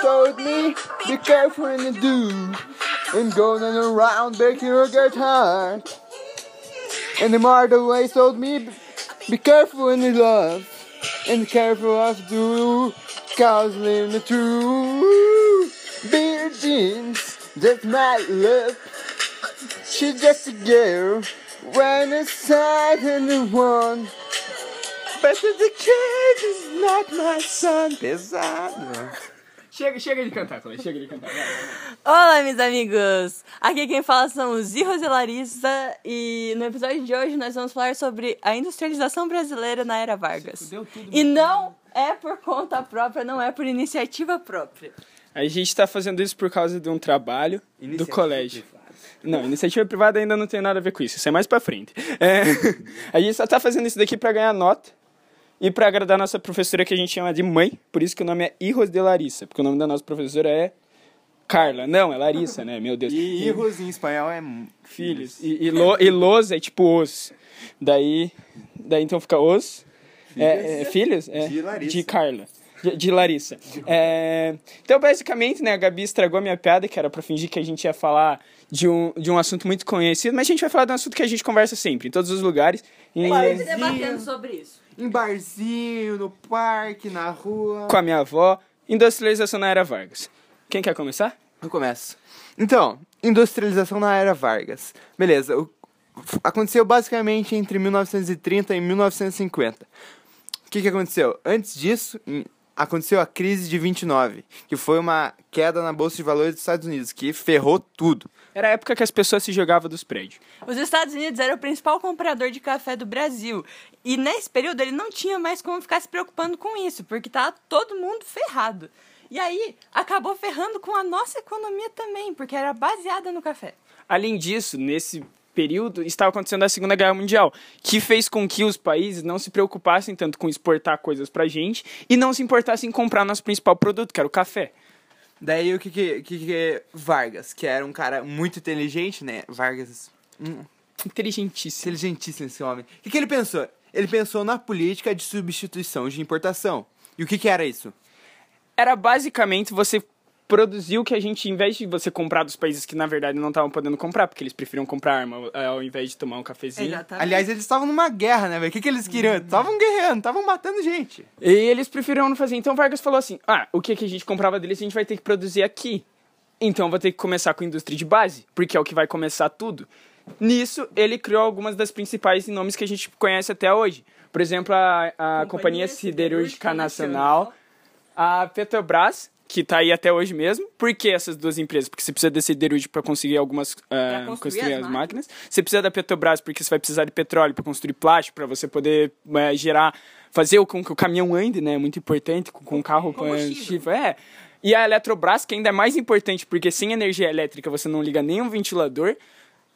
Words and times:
told 0.00 0.38
me, 0.38 0.74
be 1.06 1.16
careful 1.18 1.64
when 1.64 1.80
you 1.80 2.00
do, 2.00 2.54
and 3.14 3.34
going 3.34 3.62
around 3.62 4.38
making 4.38 4.68
her 4.68 4.88
get 4.88 5.14
hurt. 5.14 6.00
And 7.20 7.34
the 7.34 7.38
mother 7.38 7.76
always 7.76 8.12
told 8.12 8.38
me, 8.38 8.68
be 9.28 9.38
careful 9.38 9.86
when 9.86 10.02
you 10.02 10.12
love, 10.12 10.68
and 11.28 11.46
careful 11.48 12.14
to 12.14 12.22
do, 12.28 12.94
cause 13.36 13.74
in 13.76 14.10
the 14.10 14.20
true 14.20 15.70
beer 16.10 16.50
jeans, 16.50 17.36
that's 17.56 17.84
my 17.84 18.24
love. 18.28 18.76
She's 19.84 20.20
just 20.20 20.48
a 20.48 20.52
girl, 20.52 21.22
when 21.74 22.12
it's 22.12 22.32
sad 22.32 23.00
and 23.00 23.28
the 23.28 23.44
one. 23.46 24.08
But 25.20 25.34
the 25.40 25.70
kid 25.76 26.44
is 26.44 26.80
not 26.80 27.10
my 27.10 27.40
son. 27.40 27.96
Pesado. 27.96 29.37
Chega, 29.78 30.00
chega 30.00 30.24
de 30.24 30.32
cantar, 30.32 30.60
Chloe. 30.60 30.76
Chega 30.82 30.98
de 30.98 31.06
cantar. 31.06 31.30
Vai, 31.30 31.36
vai, 31.36 31.54
vai. 31.54 31.96
Olá, 32.04 32.42
meus 32.42 32.58
amigos! 32.58 33.44
Aqui 33.60 33.86
quem 33.86 34.02
fala 34.02 34.28
são 34.28 34.54
os 34.54 34.74
Irros 34.74 35.00
e 35.00 35.06
Larissa 35.06 35.96
e 36.04 36.52
no 36.56 36.64
episódio 36.64 37.04
de 37.04 37.14
hoje 37.14 37.36
nós 37.36 37.54
vamos 37.54 37.72
falar 37.72 37.94
sobre 37.94 38.36
a 38.42 38.56
industrialização 38.56 39.28
brasileira 39.28 39.84
na 39.84 39.96
Era 39.96 40.16
Vargas. 40.16 40.68
tudo, 40.68 40.88
E 41.12 41.22
não 41.22 41.76
é 41.94 42.12
por 42.14 42.38
conta 42.38 42.82
própria, 42.82 43.22
não 43.22 43.40
é 43.40 43.52
por 43.52 43.64
iniciativa 43.64 44.36
própria. 44.36 44.90
A 45.32 45.46
gente 45.46 45.76
tá 45.76 45.86
fazendo 45.86 46.20
isso 46.20 46.36
por 46.36 46.50
causa 46.50 46.80
de 46.80 46.88
um 46.88 46.98
trabalho 46.98 47.62
do 47.80 48.04
colégio. 48.04 48.64
Não, 49.22 49.44
iniciativa 49.44 49.86
privada 49.86 50.18
ainda 50.18 50.36
não 50.36 50.48
tem 50.48 50.60
nada 50.60 50.80
a 50.80 50.82
ver 50.82 50.90
com 50.90 51.04
isso. 51.04 51.18
Isso 51.18 51.28
é 51.28 51.30
mais 51.30 51.46
pra 51.46 51.60
frente. 51.60 51.94
É, 52.18 52.42
a 53.16 53.20
gente 53.20 53.34
só 53.34 53.46
tá 53.46 53.60
fazendo 53.60 53.86
isso 53.86 53.96
daqui 53.96 54.16
pra 54.16 54.32
ganhar 54.32 54.52
nota 54.52 54.97
e 55.60 55.70
pra 55.70 55.88
agradar 55.88 56.14
a 56.14 56.18
nossa 56.18 56.38
professora 56.38 56.84
que 56.84 56.94
a 56.94 56.96
gente 56.96 57.12
chama 57.12 57.32
de 57.32 57.42
mãe. 57.42 57.72
Por 57.90 58.02
isso 58.02 58.14
que 58.14 58.22
o 58.22 58.26
nome 58.26 58.44
é 58.44 58.54
Hijos 58.60 58.90
de 58.90 59.00
Larissa. 59.00 59.46
Porque 59.46 59.60
o 59.60 59.64
nome 59.64 59.78
da 59.78 59.86
nossa 59.86 60.04
professora 60.04 60.48
é 60.48 60.72
Carla. 61.48 61.86
Não, 61.86 62.12
é 62.12 62.16
Larissa, 62.16 62.64
né? 62.64 62.78
Meu 62.78 62.96
Deus. 62.96 63.12
E 63.12 63.48
erros 63.48 63.80
em 63.80 63.88
espanhol 63.88 64.30
é 64.30 64.42
Filhos. 64.84 65.40
E, 65.40 65.64
e, 65.64 65.70
lo, 65.70 65.96
e 65.98 66.10
los 66.10 66.52
é 66.52 66.60
tipo 66.60 67.00
os. 67.00 67.32
Daí, 67.80 68.30
daí 68.74 69.02
então 69.02 69.18
fica 69.18 69.38
os. 69.38 69.84
É, 70.36 70.82
é, 70.82 70.84
filhos? 70.84 71.28
É, 71.28 71.48
De 71.48 71.62
Larissa. 71.62 71.96
De 71.96 72.04
Carla. 72.04 72.46
De, 72.82 72.96
de 72.96 73.10
Larissa. 73.10 73.58
É, 73.86 74.54
então, 74.84 75.00
basicamente, 75.00 75.62
né, 75.62 75.72
a 75.72 75.76
Gabi 75.76 76.02
estragou 76.02 76.38
a 76.38 76.40
minha 76.40 76.56
piada, 76.56 76.86
que 76.86 76.96
era 76.96 77.10
pra 77.10 77.20
fingir 77.22 77.50
que 77.50 77.58
a 77.58 77.62
gente 77.64 77.82
ia 77.82 77.92
falar 77.92 78.40
de 78.70 78.86
um, 78.86 79.12
de 79.16 79.30
um 79.32 79.38
assunto 79.38 79.66
muito 79.66 79.84
conhecido, 79.84 80.36
mas 80.36 80.46
a 80.46 80.52
gente 80.52 80.60
vai 80.60 80.70
falar 80.70 80.84
de 80.84 80.92
um 80.92 80.94
assunto 80.94 81.16
que 81.16 81.22
a 81.22 81.26
gente 81.26 81.42
conversa 81.42 81.74
sempre, 81.74 82.06
em 82.06 82.10
todos 82.10 82.30
os 82.30 82.40
lugares. 82.40 82.84
E, 83.16 83.26
Mas 83.26 83.64
debatendo 83.64 84.20
sobre 84.20 84.52
isso. 84.52 84.80
Em 84.98 85.08
barzinho, 85.08 86.18
no 86.18 86.28
parque, 86.30 87.08
na 87.08 87.30
rua. 87.30 87.86
com 87.88 87.96
a 87.96 88.02
minha 88.02 88.18
avó. 88.18 88.58
Industrialização 88.88 89.60
na 89.60 89.68
Era 89.68 89.84
Vargas. 89.84 90.28
Quem 90.68 90.82
quer 90.82 90.94
começar? 90.94 91.36
Eu 91.62 91.70
começo. 91.70 92.16
Então, 92.58 92.98
industrialização 93.22 94.00
na 94.00 94.14
era 94.16 94.34
Vargas. 94.34 94.92
Beleza, 95.16 95.56
o- 95.56 95.70
aconteceu 96.42 96.84
basicamente 96.84 97.54
entre 97.54 97.78
1930 97.78 98.74
e 98.74 98.80
1950. 98.80 99.86
O 100.66 100.70
que, 100.70 100.82
que 100.82 100.88
aconteceu? 100.88 101.38
Antes 101.44 101.74
disso, 101.74 102.20
em- 102.26 102.44
aconteceu 102.78 103.20
a 103.20 103.26
crise 103.26 103.68
de 103.68 103.76
29, 103.76 104.44
que 104.68 104.76
foi 104.76 105.00
uma 105.00 105.34
queda 105.50 105.82
na 105.82 105.92
Bolsa 105.92 106.16
de 106.16 106.22
Valores 106.22 106.54
dos 106.54 106.60
Estados 106.60 106.86
Unidos, 106.86 107.10
que 107.10 107.32
ferrou 107.32 107.80
tudo. 107.80 108.30
Era 108.54 108.68
a 108.68 108.70
época 108.70 108.94
que 108.94 109.02
as 109.02 109.10
pessoas 109.10 109.42
se 109.42 109.52
jogavam 109.52 109.90
dos 109.90 110.04
prédios. 110.04 110.40
Os 110.64 110.76
Estados 110.76 111.12
Unidos 111.12 111.40
era 111.40 111.54
o 111.54 111.58
principal 111.58 111.98
comprador 111.98 112.52
de 112.52 112.60
café 112.60 112.94
do 112.94 113.04
Brasil. 113.04 113.64
E 114.04 114.16
nesse 114.16 114.48
período 114.48 114.80
ele 114.80 114.92
não 114.92 115.10
tinha 115.10 115.40
mais 115.40 115.60
como 115.60 115.82
ficar 115.82 116.00
se 116.00 116.08
preocupando 116.08 116.56
com 116.56 116.76
isso, 116.86 117.02
porque 117.02 117.28
tava 117.28 117.54
todo 117.68 117.96
mundo 117.96 118.24
ferrado. 118.24 118.88
E 119.30 119.38
aí 119.40 119.76
acabou 119.92 120.36
ferrando 120.36 120.78
com 120.78 120.94
a 120.94 121.02
nossa 121.02 121.40
economia 121.40 121.90
também, 121.90 122.32
porque 122.32 122.54
era 122.54 122.72
baseada 122.72 123.32
no 123.32 123.42
café. 123.42 123.74
Além 124.08 124.38
disso, 124.38 124.78
nesse 124.78 125.22
período 125.58 126.04
estava 126.04 126.28
acontecendo 126.28 126.62
a 126.62 126.68
Segunda 126.68 126.94
Guerra 126.94 127.14
Mundial, 127.14 127.52
que 127.82 127.98
fez 127.98 128.28
com 128.28 128.46
que 128.46 128.62
os 128.62 128.76
países 128.76 129.24
não 129.24 129.40
se 129.40 129.50
preocupassem 129.50 130.14
tanto 130.14 130.38
com 130.38 130.48
exportar 130.48 130.98
coisas 130.98 131.28
pra 131.28 131.48
gente 131.48 131.84
e 132.08 132.16
não 132.16 132.32
se 132.32 132.44
importassem 132.44 132.88
em 132.88 132.92
comprar 132.92 133.24
nosso 133.24 133.42
principal 133.42 133.74
produto, 133.74 134.14
que 134.14 134.20
era 134.20 134.26
o 134.28 134.30
café. 134.30 134.70
Daí 135.40 135.74
o 135.74 135.78
que 135.80 135.90
que, 135.90 136.22
que 136.22 136.38
que 136.38 136.82
Vargas, 136.94 137.52
que 137.52 137.66
era 137.66 137.84
um 137.84 137.92
cara 137.92 138.22
muito 138.22 138.60
inteligente, 138.60 139.24
né? 139.24 139.42
Vargas, 139.48 140.12
hum, 140.40 140.64
Inteligentíssimo. 141.04 141.90
inteligentíssimo 141.90 142.46
esse 142.46 142.62
homem. 142.62 142.84
O 142.84 143.02
que, 143.02 143.10
que 143.10 143.16
ele 143.16 143.26
pensou? 143.26 143.66
Ele 143.92 144.06
pensou 144.06 144.44
na 144.44 144.60
política 144.60 145.12
de 145.12 145.24
substituição 145.24 146.08
de 146.08 146.20
importação. 146.20 146.86
E 147.18 147.24
o 147.24 147.26
que, 147.26 147.36
que 147.36 147.48
era 147.48 147.64
isso? 147.64 147.92
Era 148.76 148.94
basicamente 148.94 149.74
você 149.74 150.00
produzir 150.48 150.98
o 150.98 151.04
que 151.04 151.14
a 151.14 151.20
gente, 151.20 151.50
em 151.50 151.54
vez 151.54 151.76
de 151.76 151.84
você 151.84 152.10
comprar 152.10 152.42
dos 152.42 152.56
países 152.56 152.86
que 152.86 152.96
na 152.96 153.06
verdade 153.06 153.38
não 153.38 153.48
estavam 153.48 153.70
podendo 153.70 153.98
comprar, 153.98 154.26
porque 154.26 154.42
eles 154.42 154.54
preferiam 154.54 154.86
comprar 154.86 155.18
arma 155.18 155.50
eh, 155.52 155.66
ao 155.66 155.82
invés 155.82 156.10
de 156.10 156.16
tomar 156.16 156.38
um 156.38 156.42
cafezinho. 156.42 156.98
Aliás, 157.10 157.50
eles 157.50 157.62
estavam 157.62 157.86
numa 157.86 158.08
guerra, 158.08 158.48
né, 158.48 158.58
velho? 158.58 158.70
O 158.70 158.72
que, 158.72 158.80
que 158.80 158.88
eles 158.88 159.06
queriam? 159.06 159.36
Estavam 159.36 159.78
guerreando, 159.78 160.18
estavam 160.18 160.44
matando 160.46 160.82
gente. 160.82 161.24
E 161.38 161.50
eles 161.50 161.86
preferiram 161.86 162.30
não 162.30 162.34
fazer. 162.34 162.56
Então 162.56 162.74
Vargas 162.74 163.00
falou 163.00 163.18
assim: 163.18 163.38
ah, 163.46 163.68
o 163.72 163.80
que, 163.82 163.94
que 163.94 164.06
a 164.06 164.08
gente 164.08 164.24
comprava 164.24 164.58
deles 164.58 164.78
a 164.78 164.84
gente 164.84 164.94
vai 164.94 165.04
ter 165.04 165.16
que 165.16 165.22
produzir 165.22 165.62
aqui. 165.62 166.02
Então 166.58 166.88
vou 166.88 166.98
ter 166.98 167.12
que 167.12 167.18
começar 167.18 167.52
com 167.52 167.62
a 167.62 167.66
indústria 167.66 167.96
de 167.96 168.04
base, 168.04 168.46
porque 168.54 168.76
é 168.76 168.80
o 168.80 168.84
que 168.84 168.94
vai 168.94 169.06
começar 169.06 169.50
tudo. 169.50 169.86
Nisso, 170.40 170.88
ele 170.96 171.18
criou 171.18 171.42
algumas 171.42 171.76
das 171.76 171.90
principais 171.90 172.48
nomes 172.48 172.74
que 172.74 172.84
a 172.84 172.88
gente 172.88 173.10
conhece 173.18 173.52
até 173.52 173.72
hoje. 173.72 174.04
Por 174.32 174.40
exemplo, 174.40 174.74
a, 174.74 175.12
a 175.18 175.46
Companhia, 175.46 175.86
Siderúrgica 175.88 176.74
Nacional, 176.74 177.52
a 178.16 178.46
Petrobras, 178.46 179.30
que 179.48 179.64
tá 179.64 179.78
aí 179.78 179.90
até 179.90 180.12
hoje 180.12 180.34
mesmo. 180.34 180.68
Por 180.76 180.94
que 180.94 181.08
essas 181.08 181.34
duas 181.34 181.56
empresas? 181.56 181.88
Porque 181.88 182.02
você 182.02 182.12
precisa 182.12 182.30
da 182.30 182.40
siderúrgica 182.40 182.92
para 182.92 183.02
conseguir 183.02 183.38
algumas 183.38 183.74
ah, 183.90 184.24
construir 184.26 184.60
construir 184.60 184.74
as 184.74 184.84
as 184.84 184.90
máquinas. 184.90 185.28
Você 185.48 185.62
precisa 185.62 185.80
da 185.80 185.90
Petrobras 185.90 186.42
porque 186.42 186.62
você 186.62 186.68
vai 186.68 186.78
precisar 186.78 187.06
de 187.06 187.10
petróleo 187.10 187.54
para 187.54 187.64
construir 187.64 187.94
plástico, 187.94 188.34
para 188.34 188.44
você 188.44 188.68
poder 188.68 189.10
eh, 189.34 189.56
gerar, 189.56 189.98
fazer 190.30 190.64
com 190.66 190.84
que 190.84 190.92
o 190.92 190.96
caminhão 190.96 191.34
ande, 191.34 191.62
né? 191.62 191.74
É 191.74 191.78
muito 191.78 191.98
importante, 191.98 192.52
com, 192.52 192.62
com 192.62 192.78
o 192.78 192.82
carro 192.82 193.14
com 193.14 193.24
Combustível. 193.24 193.90
É. 193.90 194.16
E 194.62 194.74
a 194.74 194.84
Eletrobras, 194.84 195.46
que 195.46 195.54
ainda 195.54 195.70
é 195.70 195.72
mais 195.72 195.96
importante, 195.96 196.44
porque 196.44 196.70
sem 196.70 196.92
energia 196.92 197.30
elétrica 197.30 197.70
você 197.70 197.88
não 197.88 198.02
liga 198.02 198.22
nem 198.22 198.42
um 198.42 198.50
ventilador. 198.50 199.16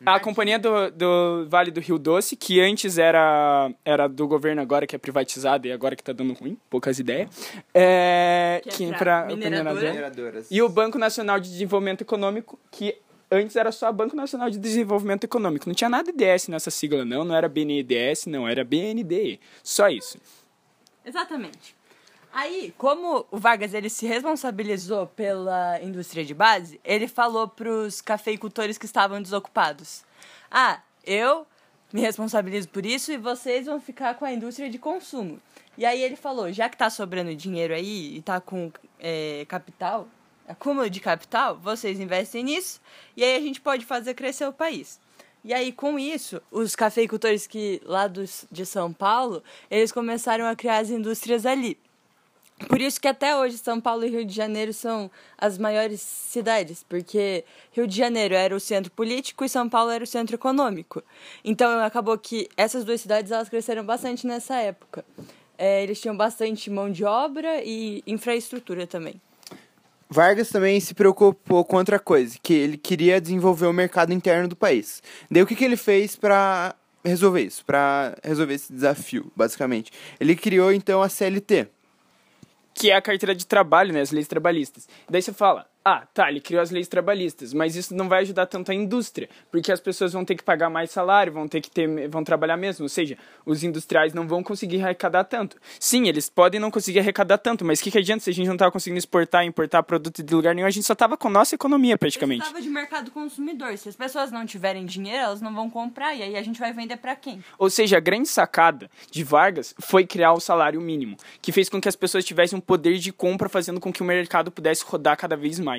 A 0.04 0.18
companhia 0.20 0.58
do, 0.58 0.90
do 0.90 1.46
Vale 1.48 1.70
do 1.70 1.80
Rio 1.80 1.98
Doce, 1.98 2.34
que 2.36 2.60
antes 2.60 2.98
era, 2.98 3.70
era 3.84 4.08
do 4.08 4.26
governo, 4.26 4.60
agora 4.62 4.86
que 4.86 4.96
é 4.96 4.98
privatizada 4.98 5.66
e 5.68 5.72
agora 5.72 5.94
que 5.94 6.02
tá 6.02 6.12
dando 6.12 6.32
ruim, 6.34 6.58
poucas 6.68 6.98
ideias. 6.98 7.28
É, 7.74 8.60
Que 8.62 8.68
é 8.68 8.72
que 8.72 8.86
pra 8.88 8.98
pra- 8.98 9.26
mineradora. 9.26 9.88
mineradora. 9.90 10.42
E 10.50 10.60
o 10.62 10.68
Banco 10.68 10.98
Nacional 10.98 11.38
de 11.40 11.48
Desenvolvimento 11.50 12.00
Econômico, 12.02 12.58
que 12.70 12.96
antes 13.30 13.56
era 13.56 13.70
só 13.72 13.90
Banco 13.92 14.14
Nacional 14.16 14.50
de 14.50 14.58
Desenvolvimento 14.58 15.24
Econômico. 15.24 15.68
Não 15.68 15.74
tinha 15.74 15.88
nada 15.88 16.12
de 16.12 16.18
DS 16.18 16.48
nessa 16.48 16.70
sigla, 16.70 17.04
não. 17.04 17.24
Não 17.24 17.34
era 17.34 17.48
BNDES, 17.48 18.26
não. 18.26 18.46
Era 18.48 18.64
BNDE. 18.64 19.40
Só 19.62 19.88
isso. 19.88 20.18
Exatamente. 21.04 21.74
Aí, 22.32 22.72
como 22.78 23.26
o 23.30 23.36
Vargas 23.36 23.74
ele 23.74 23.90
se 23.90 24.06
responsabilizou 24.06 25.06
pela 25.06 25.78
indústria 25.82 26.24
de 26.24 26.32
base, 26.32 26.80
ele 26.82 27.06
falou 27.06 27.46
pros 27.46 28.00
cafeicultores 28.00 28.78
que 28.78 28.86
estavam 28.86 29.20
desocupados: 29.20 30.02
"Ah, 30.50 30.80
eu 31.04 31.46
me 31.92 32.00
responsabilizo 32.00 32.70
por 32.70 32.86
isso 32.86 33.12
e 33.12 33.18
vocês 33.18 33.66
vão 33.66 33.78
ficar 33.78 34.14
com 34.14 34.24
a 34.24 34.32
indústria 34.32 34.70
de 34.70 34.78
consumo". 34.78 35.38
E 35.76 35.84
aí 35.84 36.02
ele 36.02 36.16
falou: 36.16 36.50
"Já 36.50 36.70
que 36.70 36.76
tá 36.76 36.88
sobrando 36.88 37.34
dinheiro 37.36 37.74
aí 37.74 38.16
e 38.16 38.22
tá 38.22 38.40
com 38.40 38.72
é, 38.98 39.44
capital, 39.46 40.08
acúmulo 40.48 40.88
de 40.88 41.00
capital, 41.00 41.58
vocês 41.58 42.00
investem 42.00 42.44
nisso 42.44 42.80
e 43.14 43.22
aí 43.22 43.36
a 43.36 43.40
gente 43.40 43.60
pode 43.60 43.84
fazer 43.84 44.14
crescer 44.14 44.46
o 44.46 44.52
país". 44.54 44.98
E 45.44 45.52
aí, 45.52 45.72
com 45.72 45.98
isso, 45.98 46.40
os 46.50 46.76
cafeicultores 46.76 47.46
que 47.48 47.82
lá 47.84 48.06
dos, 48.06 48.46
de 48.50 48.64
São 48.64 48.92
Paulo, 48.92 49.42
eles 49.70 49.90
começaram 49.92 50.46
a 50.46 50.54
criar 50.54 50.78
as 50.78 50.88
indústrias 50.88 51.44
ali. 51.44 51.76
Por 52.68 52.80
isso 52.80 53.00
que 53.00 53.08
até 53.08 53.36
hoje 53.36 53.58
São 53.58 53.80
Paulo 53.80 54.04
e 54.04 54.08
Rio 54.08 54.24
de 54.24 54.34
Janeiro 54.34 54.72
são 54.72 55.10
as 55.36 55.58
maiores 55.58 56.00
cidades, 56.00 56.84
porque 56.88 57.44
Rio 57.72 57.86
de 57.86 57.96
Janeiro 57.96 58.34
era 58.34 58.54
o 58.54 58.60
centro 58.60 58.90
político 58.92 59.44
e 59.44 59.48
São 59.48 59.68
Paulo 59.68 59.90
era 59.90 60.04
o 60.04 60.06
centro 60.06 60.36
econômico. 60.36 61.02
Então 61.44 61.80
acabou 61.80 62.16
que 62.16 62.48
essas 62.56 62.84
duas 62.84 63.00
cidades 63.00 63.32
elas 63.32 63.48
cresceram 63.48 63.84
bastante 63.84 64.26
nessa 64.26 64.56
época. 64.56 65.04
É, 65.58 65.82
eles 65.82 66.00
tinham 66.00 66.16
bastante 66.16 66.70
mão 66.70 66.90
de 66.90 67.04
obra 67.04 67.62
e 67.62 68.02
infraestrutura 68.06 68.86
também. 68.86 69.20
Vargas 70.08 70.50
também 70.50 70.78
se 70.78 70.92
preocupou 70.92 71.64
com 71.64 71.76
outra 71.76 71.98
coisa, 71.98 72.36
que 72.42 72.52
ele 72.52 72.76
queria 72.76 73.18
desenvolver 73.18 73.66
o 73.66 73.72
mercado 73.72 74.12
interno 74.12 74.46
do 74.46 74.54
país. 74.54 75.02
Daí 75.30 75.42
o 75.42 75.46
que, 75.46 75.56
que 75.56 75.64
ele 75.64 75.76
fez 75.76 76.16
para 76.16 76.74
resolver 77.02 77.42
isso, 77.42 77.64
para 77.64 78.14
resolver 78.22 78.54
esse 78.54 78.72
desafio, 78.72 79.32
basicamente? 79.34 79.90
Ele 80.20 80.36
criou 80.36 80.70
então 80.70 81.02
a 81.02 81.08
CLT. 81.08 81.66
Que 82.74 82.90
é 82.90 82.96
a 82.96 83.02
carteira 83.02 83.34
de 83.34 83.46
trabalho, 83.46 83.92
né, 83.92 84.00
as 84.00 84.10
leis 84.10 84.28
trabalhistas. 84.28 84.88
Daí 85.08 85.22
você 85.22 85.32
fala, 85.32 85.66
ah, 85.84 86.06
tá, 86.14 86.30
ele 86.30 86.40
criou 86.40 86.62
as 86.62 86.70
leis 86.70 86.86
trabalhistas, 86.86 87.52
mas 87.52 87.74
isso 87.74 87.94
não 87.94 88.08
vai 88.08 88.20
ajudar 88.20 88.46
tanto 88.46 88.70
a 88.70 88.74
indústria, 88.74 89.28
porque 89.50 89.72
as 89.72 89.80
pessoas 89.80 90.12
vão 90.12 90.24
ter 90.24 90.36
que 90.36 90.42
pagar 90.42 90.70
mais 90.70 90.90
salário, 90.90 91.32
vão 91.32 91.48
ter 91.48 91.60
que 91.60 91.70
ter, 91.70 92.08
vão 92.08 92.22
trabalhar 92.22 92.56
mesmo, 92.56 92.84
ou 92.84 92.88
seja, 92.88 93.18
os 93.44 93.64
industriais 93.64 94.14
não 94.14 94.28
vão 94.28 94.42
conseguir 94.42 94.82
arrecadar 94.82 95.24
tanto. 95.24 95.56
Sim, 95.80 96.06
eles 96.06 96.28
podem 96.28 96.60
não 96.60 96.70
conseguir 96.70 97.00
arrecadar 97.00 97.38
tanto, 97.38 97.64
mas 97.64 97.80
o 97.80 97.82
que, 97.82 97.90
que 97.90 97.98
adianta 97.98 98.22
se 98.22 98.30
a 98.30 98.32
gente 98.32 98.46
não 98.46 98.56
tava 98.56 98.70
conseguindo 98.70 98.98
exportar, 98.98 99.44
importar 99.44 99.82
produto 99.82 100.22
de 100.22 100.34
lugar 100.34 100.54
nenhum, 100.54 100.66
a 100.66 100.70
gente 100.70 100.86
só 100.86 100.94
tava 100.94 101.16
com 101.16 101.28
nossa 101.28 101.54
economia 101.54 101.98
praticamente. 101.98 102.42
Estava 102.42 102.62
de 102.62 102.68
mercado 102.68 103.10
consumidor. 103.10 103.76
Se 103.76 103.88
as 103.88 103.96
pessoas 103.96 104.30
não 104.30 104.46
tiverem 104.46 104.86
dinheiro, 104.86 105.24
elas 105.24 105.40
não 105.40 105.52
vão 105.52 105.68
comprar 105.68 106.14
e 106.14 106.22
aí 106.22 106.36
a 106.36 106.42
gente 106.42 106.60
vai 106.60 106.72
vender 106.72 106.96
para 106.96 107.16
quem? 107.16 107.42
Ou 107.58 107.68
seja, 107.68 107.96
a 107.96 108.00
grande 108.00 108.28
sacada 108.28 108.88
de 109.10 109.24
Vargas 109.24 109.74
foi 109.80 110.06
criar 110.06 110.32
o 110.32 110.40
salário 110.40 110.80
mínimo, 110.80 111.16
que 111.40 111.50
fez 111.50 111.68
com 111.68 111.80
que 111.80 111.88
as 111.88 111.96
pessoas 111.96 112.24
tivessem 112.24 112.56
um 112.56 112.60
poder 112.60 112.98
de 112.98 113.12
compra, 113.12 113.48
fazendo 113.48 113.80
com 113.80 113.92
que 113.92 114.02
o 114.02 114.04
mercado 114.04 114.52
pudesse 114.52 114.84
rodar 114.84 115.16
cada 115.16 115.36
vez 115.36 115.58
mais. 115.58 115.71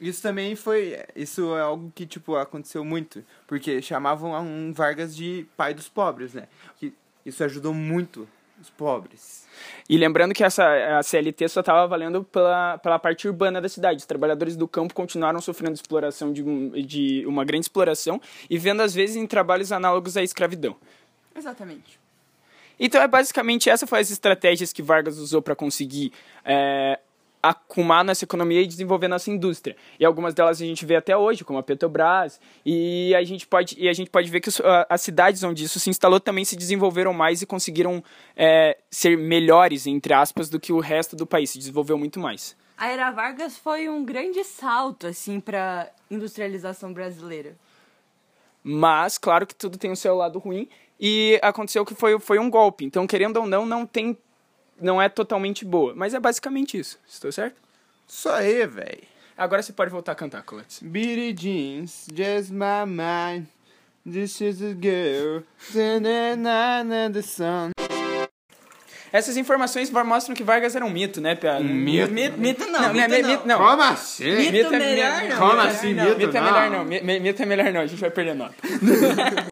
Isso 0.00 0.22
também 0.22 0.54
foi. 0.54 0.98
Isso 1.14 1.56
é 1.56 1.60
algo 1.60 1.92
que, 1.94 2.06
tipo, 2.06 2.36
aconteceu 2.36 2.84
muito. 2.84 3.24
Porque 3.46 3.82
chamavam 3.82 4.32
um 4.40 4.72
Vargas 4.72 5.14
de 5.14 5.46
pai 5.56 5.74
dos 5.74 5.88
pobres, 5.88 6.34
né? 6.34 6.48
Que 6.78 6.94
isso 7.26 7.42
ajudou 7.42 7.74
muito 7.74 8.28
os 8.60 8.70
pobres. 8.70 9.46
E 9.88 9.96
lembrando 9.96 10.34
que 10.34 10.42
essa 10.42 10.98
a 10.98 11.02
CLT 11.02 11.48
só 11.48 11.60
estava 11.60 11.86
valendo 11.86 12.24
pela, 12.24 12.78
pela 12.78 12.98
parte 12.98 13.28
urbana 13.28 13.60
da 13.60 13.68
cidade. 13.68 13.98
Os 13.98 14.06
trabalhadores 14.06 14.56
do 14.56 14.66
campo 14.66 14.94
continuaram 14.94 15.40
sofrendo 15.40 15.74
exploração 15.74 16.32
de, 16.32 16.42
de 16.82 17.24
uma 17.26 17.44
grande 17.44 17.64
exploração 17.64 18.20
e 18.48 18.58
vendo 18.58 18.82
às 18.82 18.94
vezes 18.94 19.16
em 19.16 19.26
trabalhos 19.26 19.72
análogos 19.72 20.16
à 20.16 20.22
escravidão. 20.22 20.76
Exatamente. 21.34 21.98
Então 22.80 23.02
é 23.02 23.08
basicamente 23.08 23.68
essa 23.68 23.86
foi 23.86 24.00
as 24.00 24.10
estratégias 24.10 24.72
que 24.72 24.82
Vargas 24.82 25.18
usou 25.18 25.42
para 25.42 25.56
conseguir 25.56 26.12
é, 26.44 26.98
acumar 27.42 28.04
nossa 28.04 28.24
economia 28.24 28.60
e 28.60 28.66
desenvolver 28.66 29.08
nossa 29.08 29.30
indústria. 29.30 29.76
E 29.98 30.04
algumas 30.04 30.34
delas 30.34 30.60
a 30.60 30.64
gente 30.64 30.84
vê 30.84 30.96
até 30.96 31.16
hoje, 31.16 31.44
como 31.44 31.58
a 31.58 31.62
Petrobras, 31.62 32.40
e 32.64 33.14
a 33.14 33.22
gente 33.22 33.46
pode, 33.46 33.76
e 33.78 33.88
a 33.88 33.92
gente 33.92 34.10
pode 34.10 34.30
ver 34.30 34.40
que 34.40 34.50
as 34.88 35.00
cidades 35.00 35.42
onde 35.42 35.64
isso 35.64 35.78
se 35.78 35.88
instalou 35.90 36.20
também 36.20 36.44
se 36.44 36.56
desenvolveram 36.56 37.12
mais 37.12 37.40
e 37.42 37.46
conseguiram 37.46 38.02
é, 38.36 38.76
ser 38.90 39.16
melhores, 39.16 39.86
entre 39.86 40.12
aspas, 40.12 40.48
do 40.48 40.58
que 40.58 40.72
o 40.72 40.80
resto 40.80 41.14
do 41.14 41.26
país, 41.26 41.50
se 41.50 41.58
desenvolveu 41.58 41.96
muito 41.96 42.18
mais. 42.18 42.56
A 42.76 42.88
Era 42.88 43.10
Vargas 43.10 43.56
foi 43.56 43.88
um 43.88 44.04
grande 44.04 44.44
salto, 44.44 45.06
assim, 45.06 45.40
para 45.40 45.90
industrialização 46.10 46.92
brasileira. 46.92 47.56
Mas, 48.62 49.18
claro 49.18 49.46
que 49.46 49.54
tudo 49.54 49.78
tem 49.78 49.90
o 49.90 49.96
seu 49.96 50.14
lado 50.14 50.38
ruim, 50.38 50.68
e 51.00 51.38
aconteceu 51.42 51.84
que 51.84 51.94
foi, 51.94 52.18
foi 52.18 52.38
um 52.38 52.50
golpe. 52.50 52.84
Então, 52.84 53.06
querendo 53.06 53.38
ou 53.38 53.46
não, 53.46 53.64
não 53.64 53.86
tem 53.86 54.16
não 54.80 55.00
é 55.00 55.08
totalmente 55.08 55.64
boa. 55.64 55.92
Mas 55.94 56.14
é 56.14 56.20
basicamente 56.20 56.78
isso. 56.78 56.98
Estou 57.08 57.30
certo? 57.32 57.56
Isso 58.08 58.28
aí, 58.28 58.66
véi. 58.66 59.02
Agora 59.36 59.62
você 59.62 59.72
pode 59.72 59.90
voltar 59.90 60.12
a 60.12 60.14
cantar, 60.14 60.42
Coletes. 60.42 60.80
Beady 60.82 61.32
jeans, 61.32 62.06
just 62.14 62.50
my 62.50 62.84
mind. 62.86 63.46
This 64.10 64.40
is 64.40 64.62
a 64.62 64.72
girl. 64.74 65.42
the 67.12 67.22
sun. 67.22 67.70
Essas 69.10 69.36
informações 69.38 69.90
mostram 69.90 70.34
que 70.34 70.42
Vargas 70.44 70.76
era 70.76 70.84
um 70.84 70.90
mito, 70.90 71.20
né? 71.20 71.34
Um 71.60 71.64
mito? 71.64 72.12
Mito, 72.12 72.38
mito 72.38 72.66
não, 72.66 72.80
Não, 72.82 72.92
mito 72.92 73.08
não 73.08 73.14
é 73.16 73.22
não. 73.22 73.28
mito, 73.30 73.46
não. 73.48 73.58
Como 73.58 73.82
assim? 73.82 74.24
Mito 74.36 74.52
Mito 74.52 74.74
é 74.74 74.78
melhor 74.78 75.22
não. 75.28 75.36
Como 75.38 75.52
mito 75.54 75.60
é 75.66 75.70
assim, 75.70 75.94
melhor 75.94 76.06
mito? 76.08 76.18
Mito 76.18 76.36
é 76.36 76.40
não. 76.40 76.46
melhor 76.52 76.70
não. 76.70 76.84
Mi- 76.84 77.00
mi- 77.02 77.20
Mito 77.20 77.42
é 77.42 77.46
melhor 77.46 77.72
não, 77.72 77.80
a 77.80 77.86
gente 77.86 78.00
vai 78.00 78.10
perder 78.10 78.34
nota. 78.34 78.54